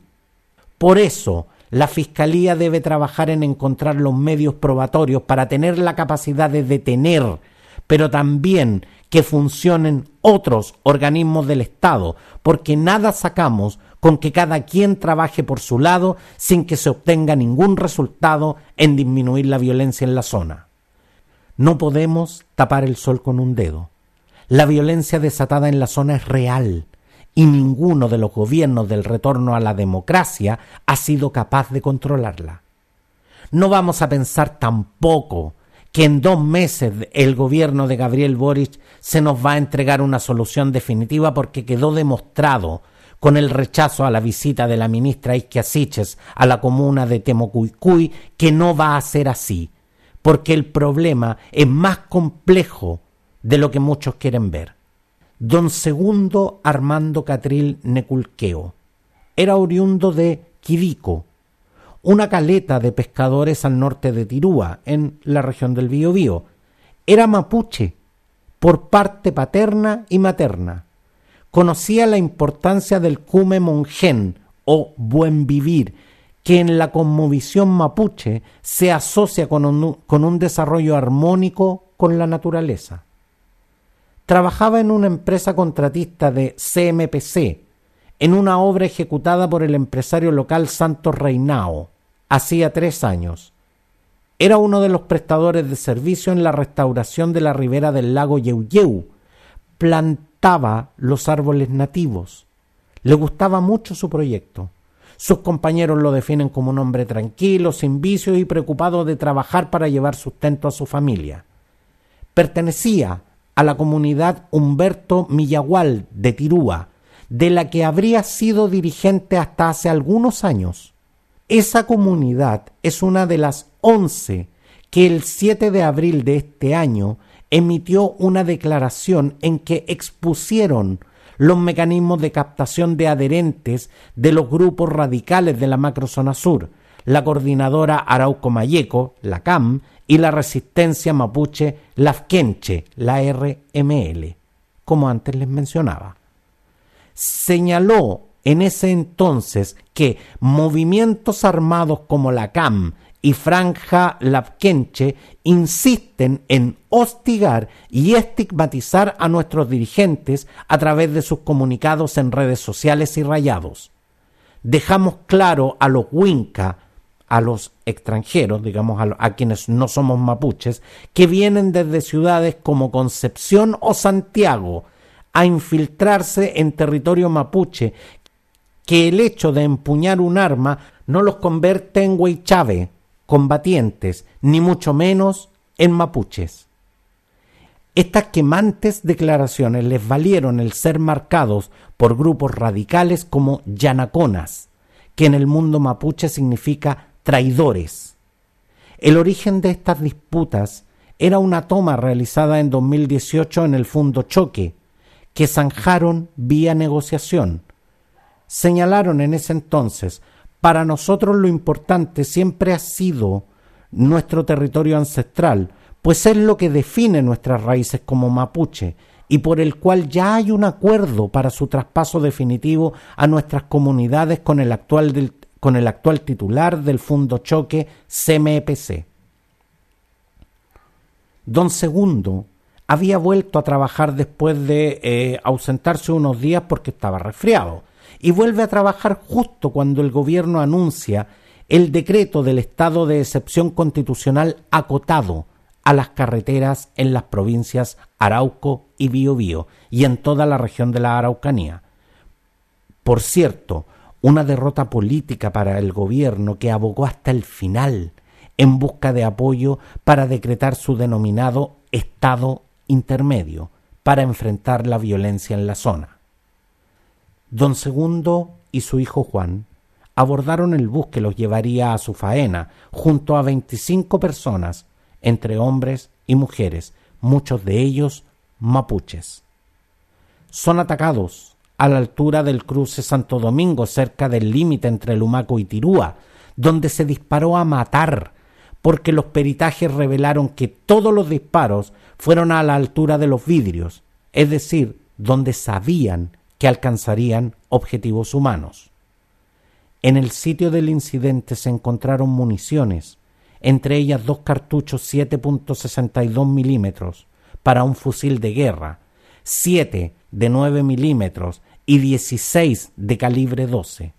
Por 0.79 0.97
eso, 0.97 1.45
la 1.69 1.87
Fiscalía 1.87 2.55
debe 2.55 2.81
trabajar 2.81 3.29
en 3.29 3.43
encontrar 3.43 3.97
los 3.97 4.15
medios 4.15 4.55
probatorios 4.55 5.21
para 5.21 5.47
tener 5.47 5.77
la 5.77 5.95
capacidad 5.95 6.49
de 6.49 6.63
detener, 6.63 7.37
pero 7.85 8.09
también 8.09 8.87
que 9.11 9.23
funcionen 9.23 10.09
otros 10.21 10.73
organismos 10.83 11.45
del 11.45 11.59
Estado, 11.59 12.15
porque 12.41 12.77
nada 12.77 13.11
sacamos 13.11 13.77
con 13.99 14.17
que 14.17 14.31
cada 14.31 14.61
quien 14.63 14.97
trabaje 14.97 15.43
por 15.43 15.59
su 15.59 15.79
lado 15.79 16.15
sin 16.37 16.65
que 16.65 16.77
se 16.77 16.89
obtenga 16.89 17.35
ningún 17.35 17.75
resultado 17.75 18.55
en 18.77 18.95
disminuir 18.95 19.47
la 19.47 19.57
violencia 19.57 20.05
en 20.05 20.15
la 20.15 20.23
zona. 20.23 20.67
No 21.57 21.77
podemos 21.77 22.45
tapar 22.55 22.85
el 22.85 22.95
sol 22.95 23.21
con 23.21 23.41
un 23.41 23.53
dedo. 23.53 23.89
La 24.47 24.65
violencia 24.65 25.19
desatada 25.19 25.67
en 25.67 25.81
la 25.81 25.87
zona 25.87 26.15
es 26.15 26.25
real 26.25 26.85
y 27.35 27.45
ninguno 27.45 28.07
de 28.07 28.17
los 28.17 28.31
gobiernos 28.31 28.87
del 28.87 29.03
retorno 29.03 29.55
a 29.55 29.59
la 29.59 29.73
democracia 29.73 30.57
ha 30.85 30.95
sido 30.95 31.33
capaz 31.33 31.69
de 31.69 31.81
controlarla. 31.81 32.61
No 33.51 33.67
vamos 33.67 34.01
a 34.01 34.07
pensar 34.07 34.57
tampoco 34.57 35.53
que 35.91 36.05
en 36.05 36.21
dos 36.21 36.41
meses 36.43 36.93
el 37.11 37.35
gobierno 37.35 37.87
de 37.87 37.97
Gabriel 37.97 38.35
Boric 38.35 38.79
se 38.99 39.21
nos 39.21 39.45
va 39.45 39.53
a 39.53 39.57
entregar 39.57 40.01
una 40.01 40.19
solución 40.19 40.71
definitiva 40.71 41.33
porque 41.33 41.65
quedó 41.65 41.93
demostrado 41.93 42.81
con 43.19 43.37
el 43.37 43.49
rechazo 43.49 44.05
a 44.05 44.11
la 44.11 44.19
visita 44.19 44.67
de 44.67 44.77
la 44.77 44.87
ministra 44.87 45.35
Isquia 45.35 45.63
Siches 45.63 46.17
a 46.33 46.45
la 46.45 46.59
comuna 46.59 47.05
de 47.05 47.19
Temocuycuy 47.19 48.11
que 48.37 48.51
no 48.51 48.75
va 48.75 48.97
a 48.97 49.01
ser 49.01 49.29
así, 49.29 49.69
porque 50.21 50.53
el 50.53 50.65
problema 50.65 51.37
es 51.51 51.67
más 51.67 51.99
complejo 51.99 53.01
de 53.43 53.57
lo 53.57 53.69
que 53.69 53.79
muchos 53.79 54.15
quieren 54.15 54.49
ver. 54.49 54.73
Don 55.39 55.69
Segundo 55.69 56.61
Armando 56.63 57.25
Catril 57.25 57.79
Neculqueo 57.83 58.75
era 59.35 59.55
oriundo 59.55 60.11
de 60.11 60.51
Quidico, 60.59 61.25
una 62.03 62.29
caleta 62.29 62.79
de 62.79 62.91
pescadores 62.91 63.63
al 63.65 63.79
norte 63.79 64.11
de 64.11 64.25
Tirúa, 64.25 64.79
en 64.85 65.19
la 65.23 65.41
región 65.41 65.73
del 65.73 65.89
Biobío. 65.89 66.45
Era 67.05 67.27
mapuche, 67.27 67.95
por 68.59 68.89
parte 68.89 69.31
paterna 69.31 70.05
y 70.09 70.19
materna. 70.19 70.85
Conocía 71.49 72.05
la 72.05 72.17
importancia 72.17 72.99
del 72.99 73.19
cume 73.19 73.59
monjen 73.59 74.39
o 74.65 74.93
buen 74.97 75.47
vivir, 75.47 75.95
que 76.43 76.59
en 76.59 76.77
la 76.77 76.91
conmovisión 76.91 77.69
mapuche 77.69 78.41
se 78.61 78.91
asocia 78.91 79.47
con 79.47 79.65
un, 79.65 79.93
con 80.07 80.23
un 80.23 80.39
desarrollo 80.39 80.95
armónico 80.95 81.83
con 81.97 82.17
la 82.17 82.25
naturaleza. 82.25 83.03
Trabajaba 84.25 84.79
en 84.79 84.91
una 84.91 85.07
empresa 85.07 85.55
contratista 85.55 86.31
de 86.31 86.55
CMPC, 86.55 87.61
en 88.19 88.33
una 88.33 88.59
obra 88.59 88.85
ejecutada 88.85 89.49
por 89.49 89.61
el 89.63 89.75
empresario 89.75 90.31
local 90.31 90.67
Santos 90.67 91.15
Reinao, 91.15 91.89
hacía 92.31 92.71
tres 92.71 93.03
años. 93.03 93.51
Era 94.39 94.57
uno 94.57 94.79
de 94.79 94.87
los 94.87 95.01
prestadores 95.01 95.69
de 95.69 95.75
servicio 95.75 96.31
en 96.31 96.43
la 96.43 96.53
restauración 96.53 97.33
de 97.33 97.41
la 97.41 97.51
ribera 97.51 97.91
del 97.91 98.13
lago 98.13 98.39
Yeuyeu. 98.39 99.09
Plantaba 99.77 100.91
los 100.95 101.27
árboles 101.27 101.69
nativos. 101.69 102.47
Le 103.03 103.15
gustaba 103.15 103.59
mucho 103.59 103.95
su 103.95 104.09
proyecto. 104.09 104.69
Sus 105.17 105.39
compañeros 105.39 106.01
lo 106.01 106.13
definen 106.13 106.47
como 106.47 106.71
un 106.71 106.79
hombre 106.79 107.05
tranquilo, 107.05 107.73
sin 107.73 107.99
vicios 107.99 108.37
y 108.37 108.45
preocupado 108.45 109.03
de 109.03 109.17
trabajar 109.17 109.69
para 109.69 109.89
llevar 109.89 110.15
sustento 110.15 110.69
a 110.69 110.71
su 110.71 110.85
familia. 110.85 111.43
Pertenecía 112.33 113.23
a 113.55 113.63
la 113.63 113.75
comunidad 113.75 114.47
Humberto 114.51 115.27
Millagual 115.29 116.07
de 116.11 116.31
Tirúa, 116.31 116.87
de 117.27 117.49
la 117.49 117.69
que 117.69 117.83
habría 117.83 118.23
sido 118.23 118.69
dirigente 118.69 119.37
hasta 119.37 119.67
hace 119.67 119.89
algunos 119.89 120.45
años. 120.45 120.90
Esa 121.51 121.85
comunidad 121.85 122.67
es 122.81 123.03
una 123.03 123.27
de 123.27 123.37
las 123.37 123.67
once 123.81 124.47
que 124.89 125.05
el 125.05 125.23
7 125.23 125.69
de 125.69 125.83
abril 125.83 126.23
de 126.23 126.37
este 126.37 126.75
año 126.75 127.17
emitió 127.49 128.11
una 128.11 128.45
declaración 128.45 129.35
en 129.41 129.59
que 129.59 129.83
expusieron 129.89 130.99
los 131.37 131.57
mecanismos 131.57 132.21
de 132.21 132.31
captación 132.31 132.95
de 132.95 133.09
adherentes 133.09 133.89
de 134.15 134.31
los 134.31 134.49
grupos 134.49 134.87
radicales 134.93 135.59
de 135.59 135.67
la 135.67 135.75
macrozona 135.75 136.33
sur, 136.33 136.69
la 137.03 137.21
coordinadora 137.25 137.97
Arauco 137.97 138.49
Mayeco, 138.49 139.15
la 139.21 139.43
CAM, 139.43 139.81
y 140.07 140.19
la 140.19 140.31
resistencia 140.31 141.11
mapuche 141.11 141.79
Lafkenche, 141.95 142.85
la 142.95 143.21
RML, 143.29 144.37
como 144.85 145.09
antes 145.09 145.35
les 145.35 145.49
mencionaba 145.49 146.15
señaló 147.13 148.21
en 148.43 148.61
ese 148.61 148.91
entonces 148.91 149.75
que 149.93 150.17
movimientos 150.39 151.43
armados 151.43 152.01
como 152.07 152.31
la 152.31 152.51
CAM 152.51 152.93
y 153.21 153.33
Franja 153.33 154.17
Lapkenche 154.19 155.15
insisten 155.43 156.43
en 156.47 156.77
hostigar 156.89 157.69
y 157.89 158.15
estigmatizar 158.15 159.15
a 159.19 159.27
nuestros 159.27 159.69
dirigentes 159.69 160.47
a 160.67 160.77
través 160.77 161.13
de 161.13 161.21
sus 161.21 161.39
comunicados 161.39 162.17
en 162.17 162.31
redes 162.31 162.59
sociales 162.59 163.17
y 163.17 163.23
rayados. 163.23 163.91
Dejamos 164.63 165.15
claro 165.27 165.77
a 165.79 165.87
los 165.87 166.07
Winca, 166.11 166.79
a 167.27 167.41
los 167.41 167.73
extranjeros, 167.85 168.63
digamos 168.63 168.99
a, 168.99 169.15
a 169.19 169.35
quienes 169.35 169.69
no 169.69 169.87
somos 169.87 170.19
mapuches, 170.19 170.81
que 171.13 171.27
vienen 171.27 171.71
desde 171.71 172.01
ciudades 172.01 172.57
como 172.61 172.91
Concepción 172.91 173.77
o 173.81 173.93
Santiago, 173.93 174.85
a 175.33 175.45
infiltrarse 175.45 176.53
en 176.57 176.73
territorio 176.73 177.29
mapuche, 177.29 177.93
que 178.85 179.07
el 179.07 179.19
hecho 179.19 179.51
de 179.51 179.63
empuñar 179.63 180.21
un 180.21 180.37
arma 180.37 180.79
no 181.07 181.21
los 181.21 181.37
convierte 181.37 182.03
en 182.03 182.19
huaychave, 182.19 182.89
combatientes, 183.25 184.25
ni 184.41 184.61
mucho 184.61 184.93
menos 184.93 185.49
en 185.77 185.91
mapuches. 185.91 186.67
Estas 187.93 188.25
quemantes 188.27 189.01
declaraciones 189.03 189.83
les 189.83 190.07
valieron 190.07 190.59
el 190.59 190.71
ser 190.71 190.99
marcados 190.99 191.71
por 191.97 192.17
grupos 192.17 192.51
radicales 192.55 193.25
como 193.25 193.61
yanaconas, 193.65 194.69
que 195.15 195.25
en 195.25 195.33
el 195.33 195.45
mundo 195.45 195.79
mapuche 195.79 196.29
significa 196.29 197.07
traidores. 197.23 198.15
El 198.97 199.17
origen 199.17 199.61
de 199.61 199.71
estas 199.71 200.01
disputas 200.01 200.85
era 201.19 201.37
una 201.37 201.67
toma 201.67 201.97
realizada 201.97 202.59
en 202.59 202.69
2018 202.69 203.65
en 203.65 203.75
el 203.75 203.85
Fundo 203.85 204.23
Choque, 204.23 204.73
que 205.33 205.47
zanjaron 205.47 206.29
vía 206.35 206.73
negociación. 206.73 207.61
Señalaron 208.51 209.21
en 209.21 209.33
ese 209.33 209.53
entonces, 209.53 210.21
para 210.59 210.83
nosotros 210.83 211.37
lo 211.37 211.47
importante 211.47 212.25
siempre 212.25 212.73
ha 212.73 212.79
sido 212.79 213.45
nuestro 213.91 214.43
territorio 214.43 214.97
ancestral, 214.97 215.69
pues 216.01 216.25
es 216.25 216.35
lo 216.35 216.57
que 216.57 216.69
define 216.69 217.21
nuestras 217.21 217.63
raíces 217.63 218.01
como 218.03 218.29
mapuche 218.29 218.97
y 219.29 219.37
por 219.37 219.61
el 219.61 219.75
cual 219.75 220.09
ya 220.09 220.35
hay 220.35 220.51
un 220.51 220.65
acuerdo 220.65 221.29
para 221.29 221.49
su 221.49 221.67
traspaso 221.67 222.19
definitivo 222.19 222.91
a 223.15 223.25
nuestras 223.25 223.63
comunidades 223.63 224.41
con 224.41 224.59
el 224.59 224.73
actual, 224.73 225.31
con 225.61 225.77
el 225.77 225.87
actual 225.87 226.19
titular 226.19 226.83
del 226.83 226.99
Fundo 226.99 227.37
Choque 227.37 227.87
CMPC. 228.07 229.05
Don 231.45 231.69
Segundo 231.69 232.47
había 232.85 233.17
vuelto 233.17 233.59
a 233.59 233.63
trabajar 233.63 234.13
después 234.13 234.67
de 234.67 234.99
eh, 235.03 235.39
ausentarse 235.41 236.11
unos 236.11 236.41
días 236.41 236.63
porque 236.67 236.91
estaba 236.91 237.17
resfriado. 237.17 237.89
Y 238.21 238.31
vuelve 238.31 238.61
a 238.61 238.67
trabajar 238.67 239.19
justo 239.27 239.71
cuando 239.71 240.01
el 240.01 240.11
gobierno 240.11 240.61
anuncia 240.61 241.27
el 241.67 241.91
decreto 241.91 242.43
del 242.43 242.59
estado 242.59 243.07
de 243.07 243.19
excepción 243.19 243.71
constitucional 243.71 244.57
acotado 244.69 245.45
a 245.83 245.93
las 245.93 246.09
carreteras 246.09 246.89
en 246.95 247.13
las 247.13 247.23
provincias 247.23 247.97
Arauco 248.19 248.85
y 248.97 249.07
Biobío 249.07 249.67
y 249.89 250.05
en 250.05 250.17
toda 250.17 250.45
la 250.45 250.59
región 250.59 250.91
de 250.91 250.99
la 250.99 251.17
Araucanía. 251.17 251.81
Por 253.03 253.21
cierto, 253.21 253.85
una 254.21 254.43
derrota 254.43 254.89
política 254.89 255.51
para 255.51 255.79
el 255.79 255.91
gobierno 255.91 256.59
que 256.59 256.69
abogó 256.69 257.05
hasta 257.05 257.31
el 257.31 257.43
final 257.43 258.13
en 258.57 258.77
busca 258.77 259.13
de 259.13 259.23
apoyo 259.23 259.79
para 260.03 260.27
decretar 260.27 260.75
su 260.75 260.95
denominado 260.95 261.77
Estado 261.91 262.61
intermedio 262.87 263.71
para 264.03 264.21
enfrentar 264.21 264.85
la 264.85 264.99
violencia 264.99 265.55
en 265.55 265.65
la 265.65 265.75
zona. 265.75 266.20
Don 267.51 267.75
Segundo 267.75 268.51
y 268.71 268.79
su 268.79 269.01
hijo 269.01 269.25
Juan 269.25 269.65
abordaron 270.15 270.73
el 270.73 270.87
bus 270.87 271.07
que 271.07 271.19
los 271.19 271.35
llevaría 271.35 271.93
a 271.93 271.97
su 271.97 272.13
faena 272.13 272.69
junto 272.91 273.35
a 273.35 273.41
veinticinco 273.41 274.21
personas, 274.21 274.85
entre 275.21 275.57
hombres 275.57 276.09
y 276.27 276.35
mujeres, 276.35 276.93
muchos 277.19 277.65
de 277.65 277.79
ellos 277.79 278.23
mapuches. 278.59 279.43
Son 280.49 280.79
atacados 280.79 281.57
a 281.77 281.89
la 281.89 281.97
altura 281.97 282.41
del 282.41 282.65
cruce 282.65 283.01
Santo 283.01 283.37
Domingo, 283.37 283.85
cerca 283.85 284.29
del 284.29 284.49
límite 284.49 284.87
entre 284.87 285.17
Lumaco 285.17 285.59
y 285.59 285.65
Tirúa, 285.65 286.15
donde 286.55 286.87
se 286.87 287.03
disparó 287.03 287.57
a 287.57 287.65
matar 287.65 288.31
porque 288.81 289.11
los 289.11 289.25
peritajes 289.25 289.93
revelaron 289.93 290.47
que 290.47 290.69
todos 290.69 291.13
los 291.13 291.29
disparos 291.29 291.91
fueron 292.17 292.53
a 292.53 292.63
la 292.63 292.75
altura 292.75 293.17
de 293.17 293.27
los 293.27 293.45
vidrios, 293.45 294.03
es 294.31 294.49
decir, 294.49 295.01
donde 295.17 295.51
sabían 295.51 296.31
que 296.61 296.67
alcanzarían 296.67 297.55
objetivos 297.69 298.35
humanos. 298.35 298.91
En 300.03 300.15
el 300.15 300.29
sitio 300.29 300.69
del 300.69 300.89
incidente 300.89 301.55
se 301.55 301.71
encontraron 301.71 302.29
municiones, 302.29 303.17
entre 303.61 303.97
ellas 303.97 304.23
dos 304.27 304.41
cartuchos 304.43 305.11
7.62 305.11 306.47
milímetros 306.47 307.25
para 307.63 307.83
un 307.83 307.95
fusil 307.95 308.39
de 308.39 308.53
guerra, 308.53 308.99
siete 309.41 310.13
de 310.29 310.49
9 310.49 310.83
milímetros 310.83 311.63
y 311.87 311.97
16 311.97 312.91
de 312.95 313.17
calibre 313.17 313.65
12. 313.65 314.13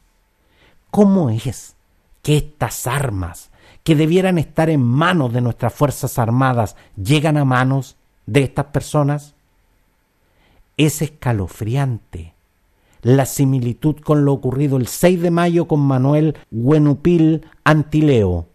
¿Cómo 0.91 1.31
es 1.31 1.77
que 2.23 2.39
estas 2.39 2.89
armas 2.89 3.51
que 3.85 3.95
debieran 3.95 4.39
estar 4.39 4.69
en 4.69 4.83
manos 4.83 5.33
de 5.33 5.43
nuestras 5.43 5.73
Fuerzas 5.73 6.19
Armadas 6.19 6.75
llegan 6.97 7.37
a 7.37 7.45
manos 7.45 7.95
de 8.27 8.43
estas 8.43 8.65
personas? 8.65 9.37
Es 10.77 11.03
escalofriante 11.03 12.32
la 13.03 13.27
similitud 13.27 13.97
con 13.97 14.25
lo 14.25 14.33
ocurrido 14.33 14.79
el 14.79 14.87
6 14.87 15.21
de 15.21 15.31
mayo 15.31 15.69
con 15.69 15.81
Manuel 15.81 16.37
Huenupil 16.51 17.47
Antileo, 17.65 18.47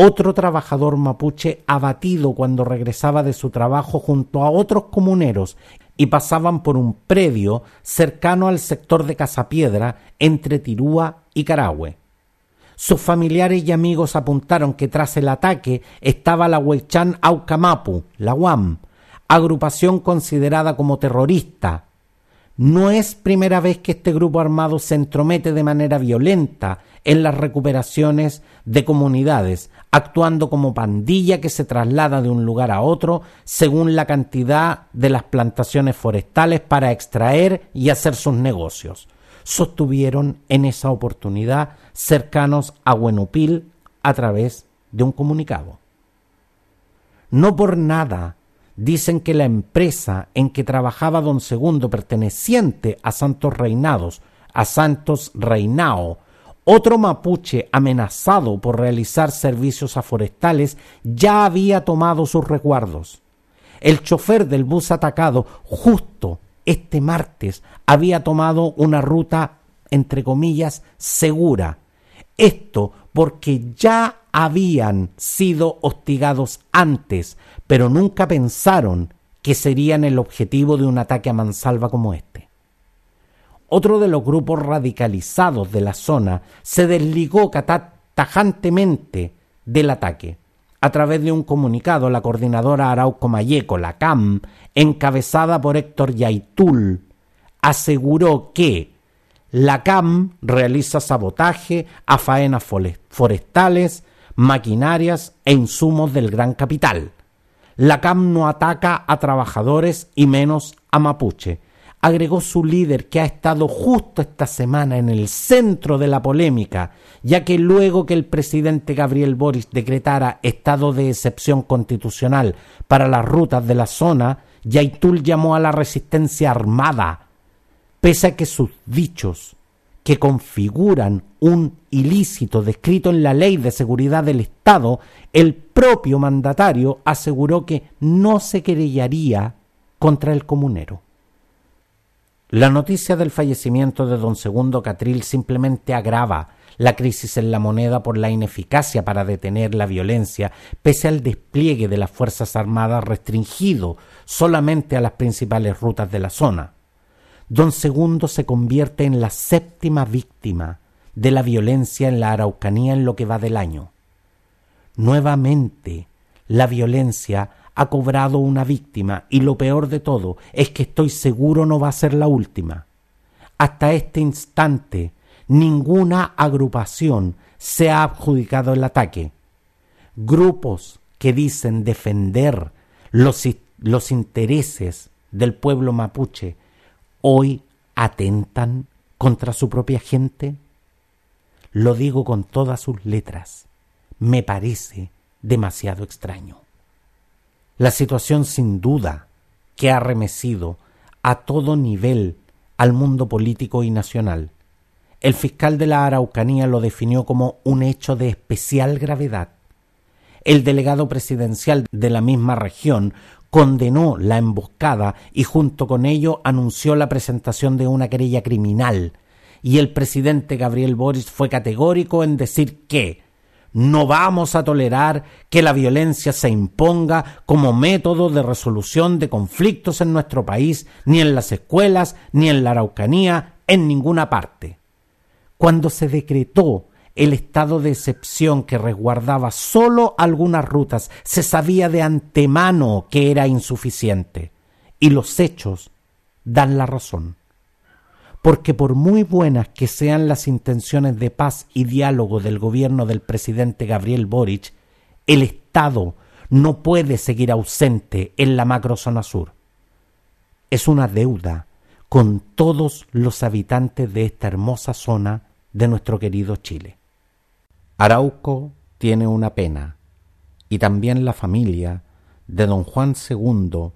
otro 0.00 0.32
trabajador 0.32 0.96
mapuche 0.96 1.64
abatido 1.66 2.32
cuando 2.32 2.64
regresaba 2.64 3.24
de 3.24 3.32
su 3.32 3.50
trabajo 3.50 3.98
junto 3.98 4.44
a 4.44 4.50
otros 4.50 4.84
comuneros 4.92 5.56
y 5.96 6.06
pasaban 6.06 6.62
por 6.62 6.76
un 6.76 6.94
predio 6.94 7.64
cercano 7.82 8.46
al 8.46 8.60
sector 8.60 9.04
de 9.04 9.16
Casapiedra 9.16 9.96
entre 10.20 10.60
Tirúa 10.60 11.24
y 11.34 11.42
Carahue. 11.42 11.96
Sus 12.76 13.00
familiares 13.00 13.64
y 13.64 13.72
amigos 13.72 14.14
apuntaron 14.14 14.74
que 14.74 14.86
tras 14.86 15.16
el 15.16 15.28
ataque 15.28 15.82
estaba 16.00 16.46
la 16.46 16.60
Huaychán 16.60 17.18
Aucamapu, 17.20 18.04
la 18.18 18.34
UAM, 18.34 18.78
agrupación 19.26 19.98
considerada 19.98 20.76
como 20.76 21.00
terrorista. 21.00 21.87
No 22.58 22.90
es 22.90 23.14
primera 23.14 23.60
vez 23.60 23.78
que 23.78 23.92
este 23.92 24.12
grupo 24.12 24.40
armado 24.40 24.80
se 24.80 24.96
entromete 24.96 25.52
de 25.52 25.62
manera 25.62 25.96
violenta 25.96 26.80
en 27.04 27.22
las 27.22 27.36
recuperaciones 27.36 28.42
de 28.64 28.84
comunidades, 28.84 29.70
actuando 29.92 30.50
como 30.50 30.74
pandilla 30.74 31.40
que 31.40 31.50
se 31.50 31.64
traslada 31.64 32.20
de 32.20 32.30
un 32.30 32.44
lugar 32.44 32.72
a 32.72 32.80
otro 32.80 33.22
según 33.44 33.94
la 33.94 34.06
cantidad 34.06 34.88
de 34.92 35.08
las 35.08 35.22
plantaciones 35.22 35.94
forestales 35.94 36.58
para 36.58 36.90
extraer 36.90 37.70
y 37.74 37.90
hacer 37.90 38.16
sus 38.16 38.34
negocios. 38.34 39.06
Sostuvieron 39.44 40.38
en 40.48 40.64
esa 40.64 40.90
oportunidad 40.90 41.76
cercanos 41.92 42.74
a 42.84 42.92
Huenupil 42.92 43.70
a 44.02 44.14
través 44.14 44.66
de 44.90 45.04
un 45.04 45.12
comunicado. 45.12 45.78
No 47.30 47.54
por 47.54 47.76
nada 47.76 48.34
dicen 48.78 49.18
que 49.18 49.34
la 49.34 49.44
empresa 49.44 50.28
en 50.34 50.50
que 50.50 50.62
trabajaba 50.62 51.20
don 51.20 51.40
Segundo 51.40 51.90
perteneciente 51.90 52.96
a 53.02 53.10
Santos 53.10 53.52
Reinados, 53.58 54.22
a 54.54 54.64
Santos 54.64 55.32
Reinao, 55.34 56.18
otro 56.62 56.96
mapuche 56.96 57.68
amenazado 57.72 58.60
por 58.60 58.78
realizar 58.78 59.32
servicios 59.32 59.96
aforestales 59.96 60.78
ya 61.02 61.44
había 61.44 61.84
tomado 61.84 62.24
sus 62.24 62.46
resguardos. 62.46 63.20
El 63.80 64.02
chofer 64.02 64.46
del 64.46 64.64
bus 64.64 64.92
atacado 64.92 65.44
justo 65.64 66.38
este 66.64 67.00
martes 67.00 67.64
había 67.84 68.22
tomado 68.22 68.74
una 68.76 69.00
ruta, 69.00 69.58
entre 69.90 70.22
comillas, 70.22 70.82
segura. 70.98 71.78
Esto 72.36 72.92
porque 73.12 73.72
ya 73.74 74.20
habían 74.40 75.10
sido 75.16 75.78
hostigados 75.80 76.60
antes, 76.70 77.36
pero 77.66 77.88
nunca 77.88 78.28
pensaron 78.28 79.12
que 79.42 79.56
serían 79.56 80.04
el 80.04 80.16
objetivo 80.16 80.76
de 80.76 80.86
un 80.86 80.96
ataque 80.96 81.28
a 81.28 81.32
mansalva 81.32 81.88
como 81.88 82.14
este. 82.14 82.48
Otro 83.66 83.98
de 83.98 84.06
los 84.06 84.22
grupos 84.22 84.60
radicalizados 84.62 85.72
de 85.72 85.80
la 85.80 85.92
zona 85.92 86.42
se 86.62 86.86
desligó 86.86 87.50
tajantemente 88.14 89.34
del 89.64 89.90
ataque. 89.90 90.38
A 90.80 90.90
través 90.90 91.20
de 91.20 91.32
un 91.32 91.42
comunicado, 91.42 92.08
la 92.08 92.20
coordinadora 92.20 92.92
Arauco 92.92 93.26
Mayeco, 93.26 93.76
la 93.76 93.98
CAM, 93.98 94.42
encabezada 94.72 95.60
por 95.60 95.76
Héctor 95.76 96.14
Yaitul, 96.14 97.00
aseguró 97.60 98.52
que 98.54 98.92
la 99.50 99.82
CAM 99.82 100.36
realiza 100.42 101.00
sabotaje 101.00 101.86
a 102.06 102.18
faenas 102.18 102.62
forestales, 102.62 104.04
maquinarias 104.38 105.34
e 105.44 105.52
insumos 105.52 106.12
del 106.12 106.30
gran 106.30 106.54
capital. 106.54 107.10
La 107.76 108.00
CAM 108.00 108.32
no 108.32 108.48
ataca 108.48 109.04
a 109.06 109.18
trabajadores 109.18 110.10
y 110.14 110.26
menos 110.26 110.74
a 110.90 110.98
mapuche 110.98 111.60
agregó 112.00 112.40
su 112.40 112.64
líder 112.64 113.08
que 113.08 113.20
ha 113.20 113.24
estado 113.24 113.66
justo 113.66 114.22
esta 114.22 114.46
semana 114.46 114.98
en 114.98 115.08
el 115.08 115.28
centro 115.28 115.98
de 115.98 116.06
la 116.06 116.22
polémica, 116.22 116.92
ya 117.22 117.44
que 117.44 117.58
luego 117.58 118.06
que 118.06 118.14
el 118.14 118.24
presidente 118.24 118.94
Gabriel 118.94 119.34
Boris 119.34 119.68
decretara 119.70 120.38
estado 120.42 120.92
de 120.92 121.10
excepción 121.10 121.62
constitucional 121.62 122.54
para 122.86 123.08
las 123.08 123.24
rutas 123.24 123.66
de 123.66 123.74
la 123.74 123.86
zona, 123.86 124.44
Yaitul 124.62 125.22
llamó 125.22 125.54
a 125.54 125.60
la 125.60 125.72
resistencia 125.72 126.50
armada, 126.50 127.26
pese 128.00 128.28
a 128.28 128.36
que 128.36 128.46
sus 128.46 128.70
dichos, 128.86 129.56
que 130.08 130.18
configuran 130.18 131.22
un 131.38 131.80
ilícito 131.90 132.62
descrito 132.62 133.10
en 133.10 133.22
la 133.22 133.34
ley 133.34 133.58
de 133.58 133.70
seguridad 133.70 134.24
del 134.24 134.40
Estado, 134.40 135.00
el 135.34 135.52
propio 135.52 136.18
mandatario 136.18 137.00
aseguró 137.04 137.66
que 137.66 137.90
no 138.00 138.40
se 138.40 138.62
querellaría 138.62 139.56
contra 139.98 140.32
el 140.32 140.46
comunero. 140.46 141.02
La 142.48 142.70
noticia 142.70 143.16
del 143.16 143.30
fallecimiento 143.30 144.06
de 144.06 144.16
don 144.16 144.34
Segundo 144.34 144.82
Catril 144.82 145.24
simplemente 145.24 145.92
agrava 145.92 146.54
la 146.78 146.96
crisis 146.96 147.36
en 147.36 147.50
la 147.50 147.58
moneda 147.58 148.02
por 148.02 148.16
la 148.16 148.30
ineficacia 148.30 149.04
para 149.04 149.26
detener 149.26 149.74
la 149.74 149.84
violencia, 149.84 150.52
pese 150.80 151.08
al 151.08 151.22
despliegue 151.22 151.86
de 151.86 151.98
las 151.98 152.10
Fuerzas 152.10 152.56
Armadas 152.56 153.04
restringido 153.04 153.98
solamente 154.24 154.96
a 154.96 155.02
las 155.02 155.12
principales 155.12 155.78
rutas 155.78 156.10
de 156.10 156.18
la 156.18 156.30
zona. 156.30 156.77
Don 157.48 157.72
Segundo 157.72 158.28
se 158.28 158.44
convierte 158.44 159.04
en 159.04 159.20
la 159.20 159.30
séptima 159.30 160.04
víctima 160.04 160.80
de 161.14 161.30
la 161.30 161.42
violencia 161.42 162.08
en 162.08 162.20
la 162.20 162.32
Araucanía 162.32 162.92
en 162.92 163.04
lo 163.04 163.16
que 163.16 163.24
va 163.24 163.38
del 163.38 163.56
año. 163.56 163.90
Nuevamente, 164.96 166.08
la 166.46 166.66
violencia 166.66 167.50
ha 167.74 167.86
cobrado 167.88 168.38
una 168.38 168.64
víctima 168.64 169.24
y 169.30 169.40
lo 169.40 169.56
peor 169.56 169.88
de 169.88 170.00
todo 170.00 170.36
es 170.52 170.70
que 170.70 170.82
estoy 170.82 171.08
seguro 171.08 171.64
no 171.64 171.78
va 171.78 171.88
a 171.88 171.92
ser 171.92 172.12
la 172.12 172.26
última. 172.26 172.86
Hasta 173.56 173.92
este 173.92 174.20
instante 174.20 175.12
ninguna 175.46 176.34
agrupación 176.36 177.36
se 177.56 177.90
ha 177.90 178.02
adjudicado 178.02 178.74
el 178.74 178.84
ataque. 178.84 179.32
Grupos 180.16 181.00
que 181.18 181.32
dicen 181.32 181.82
defender 181.82 182.72
los, 183.10 183.48
los 183.78 184.10
intereses 184.10 185.10
del 185.30 185.54
pueblo 185.54 185.92
mapuche 185.92 186.56
hoy 187.30 187.60
atentan 187.94 188.86
contra 189.18 189.52
su 189.52 189.68
propia 189.68 189.98
gente. 189.98 190.54
Lo 191.72 191.94
digo 191.94 192.24
con 192.24 192.42
todas 192.42 192.80
sus 192.80 193.04
letras. 193.04 193.66
Me 194.18 194.42
parece 194.42 195.10
demasiado 195.42 196.04
extraño. 196.04 196.62
La 197.76 197.90
situación 197.90 198.46
sin 198.46 198.80
duda 198.80 199.26
que 199.76 199.90
ha 199.90 200.00
remecido 200.00 200.78
a 201.22 201.40
todo 201.40 201.76
nivel 201.76 202.38
al 202.78 202.94
mundo 202.94 203.28
político 203.28 203.82
y 203.82 203.90
nacional. 203.90 204.50
El 205.20 205.34
fiscal 205.34 205.76
de 205.76 205.86
la 205.86 206.06
Araucanía 206.06 206.66
lo 206.66 206.80
definió 206.80 207.24
como 207.24 207.58
un 207.62 207.82
hecho 207.82 208.16
de 208.16 208.30
especial 208.30 208.98
gravedad. 208.98 209.50
El 210.48 210.64
delegado 210.64 211.10
presidencial 211.10 211.84
de 211.92 212.08
la 212.08 212.22
misma 212.22 212.54
región 212.54 213.12
condenó 213.50 214.16
la 214.16 214.38
emboscada 214.38 215.14
y 215.30 215.44
junto 215.44 215.86
con 215.86 216.06
ello 216.06 216.40
anunció 216.42 216.96
la 216.96 217.10
presentación 217.10 217.76
de 217.76 217.86
una 217.86 218.08
querella 218.08 218.42
criminal. 218.42 219.12
Y 219.60 219.76
el 219.76 219.92
presidente 219.92 220.56
Gabriel 220.56 220.94
Boris 220.94 221.30
fue 221.30 221.50
categórico 221.50 222.24
en 222.24 222.38
decir 222.38 222.86
que 222.86 223.20
no 223.74 224.06
vamos 224.06 224.54
a 224.54 224.64
tolerar 224.64 225.24
que 225.50 225.60
la 225.60 225.74
violencia 225.74 226.32
se 226.32 226.48
imponga 226.48 227.42
como 227.44 227.74
método 227.74 228.30
de 228.30 228.42
resolución 228.42 229.18
de 229.18 229.28
conflictos 229.28 230.00
en 230.00 230.14
nuestro 230.14 230.46
país, 230.46 230.86
ni 231.04 231.20
en 231.20 231.34
las 231.34 231.52
escuelas, 231.52 232.16
ni 232.32 232.48
en 232.48 232.64
la 232.64 232.70
Araucanía, 232.70 233.56
en 233.66 233.86
ninguna 233.86 234.30
parte. 234.30 234.78
Cuando 235.58 235.90
se 235.90 236.08
decretó 236.08 236.87
el 237.18 237.32
estado 237.32 237.80
de 237.80 237.90
excepción 237.90 238.62
que 238.62 238.78
resguardaba 238.78 239.50
sólo 239.50 240.14
algunas 240.16 240.64
rutas, 240.64 241.10
se 241.24 241.42
sabía 241.42 241.88
de 241.88 242.02
antemano 242.02 243.06
que 243.10 243.30
era 243.30 243.46
insuficiente, 243.46 244.52
y 244.98 245.10
los 245.10 245.38
hechos 245.38 245.90
dan 246.44 246.78
la 246.78 246.86
razón 246.86 247.36
porque 248.42 248.74
por 248.74 248.94
muy 248.94 249.24
buenas 249.24 249.68
que 249.68 249.86
sean 249.86 250.28
las 250.28 250.48
intenciones 250.48 251.18
de 251.18 251.30
paz 251.30 251.66
y 251.74 251.84
diálogo 251.84 252.40
del 252.40 252.58
gobierno 252.58 253.06
del 253.06 253.20
presidente 253.20 253.86
Gabriel 253.86 254.26
Boric, 254.26 254.72
el 255.26 255.42
Estado 255.42 256.14
no 256.48 256.82
puede 256.82 257.18
seguir 257.18 257.50
ausente 257.52 258.32
en 258.36 258.56
la 258.56 258.64
macrozona 258.64 259.22
sur. 259.22 259.52
Es 260.70 260.88
una 260.88 261.08
deuda 261.08 261.66
con 262.08 262.40
todos 262.40 263.06
los 263.12 263.42
habitantes 263.42 264.12
de 264.12 264.24
esta 264.24 264.46
hermosa 264.46 264.94
zona 264.94 265.48
de 265.72 265.88
nuestro 265.88 266.18
querido 266.18 266.56
Chile. 266.56 266.97
Arauco 268.00 268.74
tiene 268.98 269.26
una 269.26 269.56
pena, 269.56 269.96
y 270.68 270.78
también 270.78 271.24
la 271.24 271.32
familia 271.32 272.04
de 272.46 272.66
don 272.66 272.84
Juan 272.84 273.16
II 273.28 273.90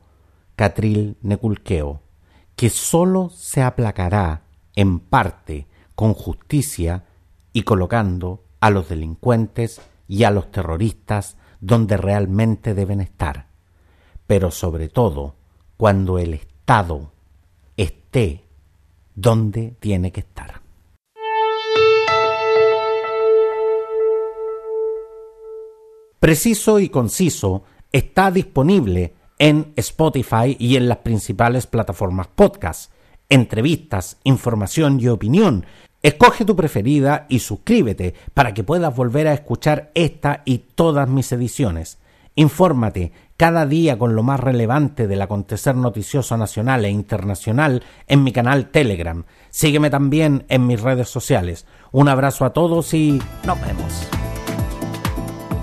Catril 0.56 1.16
Neculqueo, 1.22 2.00
que 2.56 2.68
sólo 2.68 3.30
se 3.30 3.62
aplacará 3.62 4.42
en 4.74 4.98
parte 4.98 5.68
con 5.94 6.14
justicia 6.14 7.04
y 7.52 7.62
colocando 7.62 8.42
a 8.58 8.70
los 8.70 8.88
delincuentes 8.88 9.80
y 10.08 10.24
a 10.24 10.32
los 10.32 10.50
terroristas 10.50 11.36
donde 11.60 11.96
realmente 11.96 12.74
deben 12.74 13.00
estar, 13.00 13.46
pero 14.26 14.50
sobre 14.50 14.88
todo 14.88 15.36
cuando 15.76 16.18
el 16.18 16.34
Estado 16.34 17.12
esté 17.76 18.46
donde 19.14 19.76
tiene 19.78 20.10
que 20.10 20.20
estar. 20.20 20.61
Preciso 26.22 26.78
y 26.78 26.88
conciso 26.88 27.64
está 27.90 28.30
disponible 28.30 29.12
en 29.40 29.72
Spotify 29.74 30.56
y 30.56 30.76
en 30.76 30.88
las 30.88 30.98
principales 30.98 31.66
plataformas 31.66 32.28
podcast. 32.28 32.92
Entrevistas, 33.28 34.18
información 34.22 35.00
y 35.00 35.08
opinión. 35.08 35.66
Escoge 36.00 36.44
tu 36.44 36.54
preferida 36.54 37.26
y 37.28 37.40
suscríbete 37.40 38.14
para 38.34 38.54
que 38.54 38.62
puedas 38.62 38.94
volver 38.94 39.26
a 39.26 39.32
escuchar 39.32 39.90
esta 39.96 40.42
y 40.44 40.58
todas 40.58 41.08
mis 41.08 41.32
ediciones. 41.32 41.98
Infórmate 42.36 43.10
cada 43.36 43.66
día 43.66 43.98
con 43.98 44.14
lo 44.14 44.22
más 44.22 44.38
relevante 44.38 45.08
del 45.08 45.22
acontecer 45.22 45.74
noticioso 45.74 46.36
nacional 46.36 46.84
e 46.84 46.90
internacional 46.90 47.82
en 48.06 48.22
mi 48.22 48.30
canal 48.30 48.70
Telegram. 48.70 49.24
Sígueme 49.50 49.90
también 49.90 50.44
en 50.48 50.68
mis 50.68 50.80
redes 50.80 51.08
sociales. 51.08 51.66
Un 51.90 52.08
abrazo 52.08 52.44
a 52.44 52.52
todos 52.52 52.94
y 52.94 53.20
nos 53.44 53.60
vemos 53.60 54.06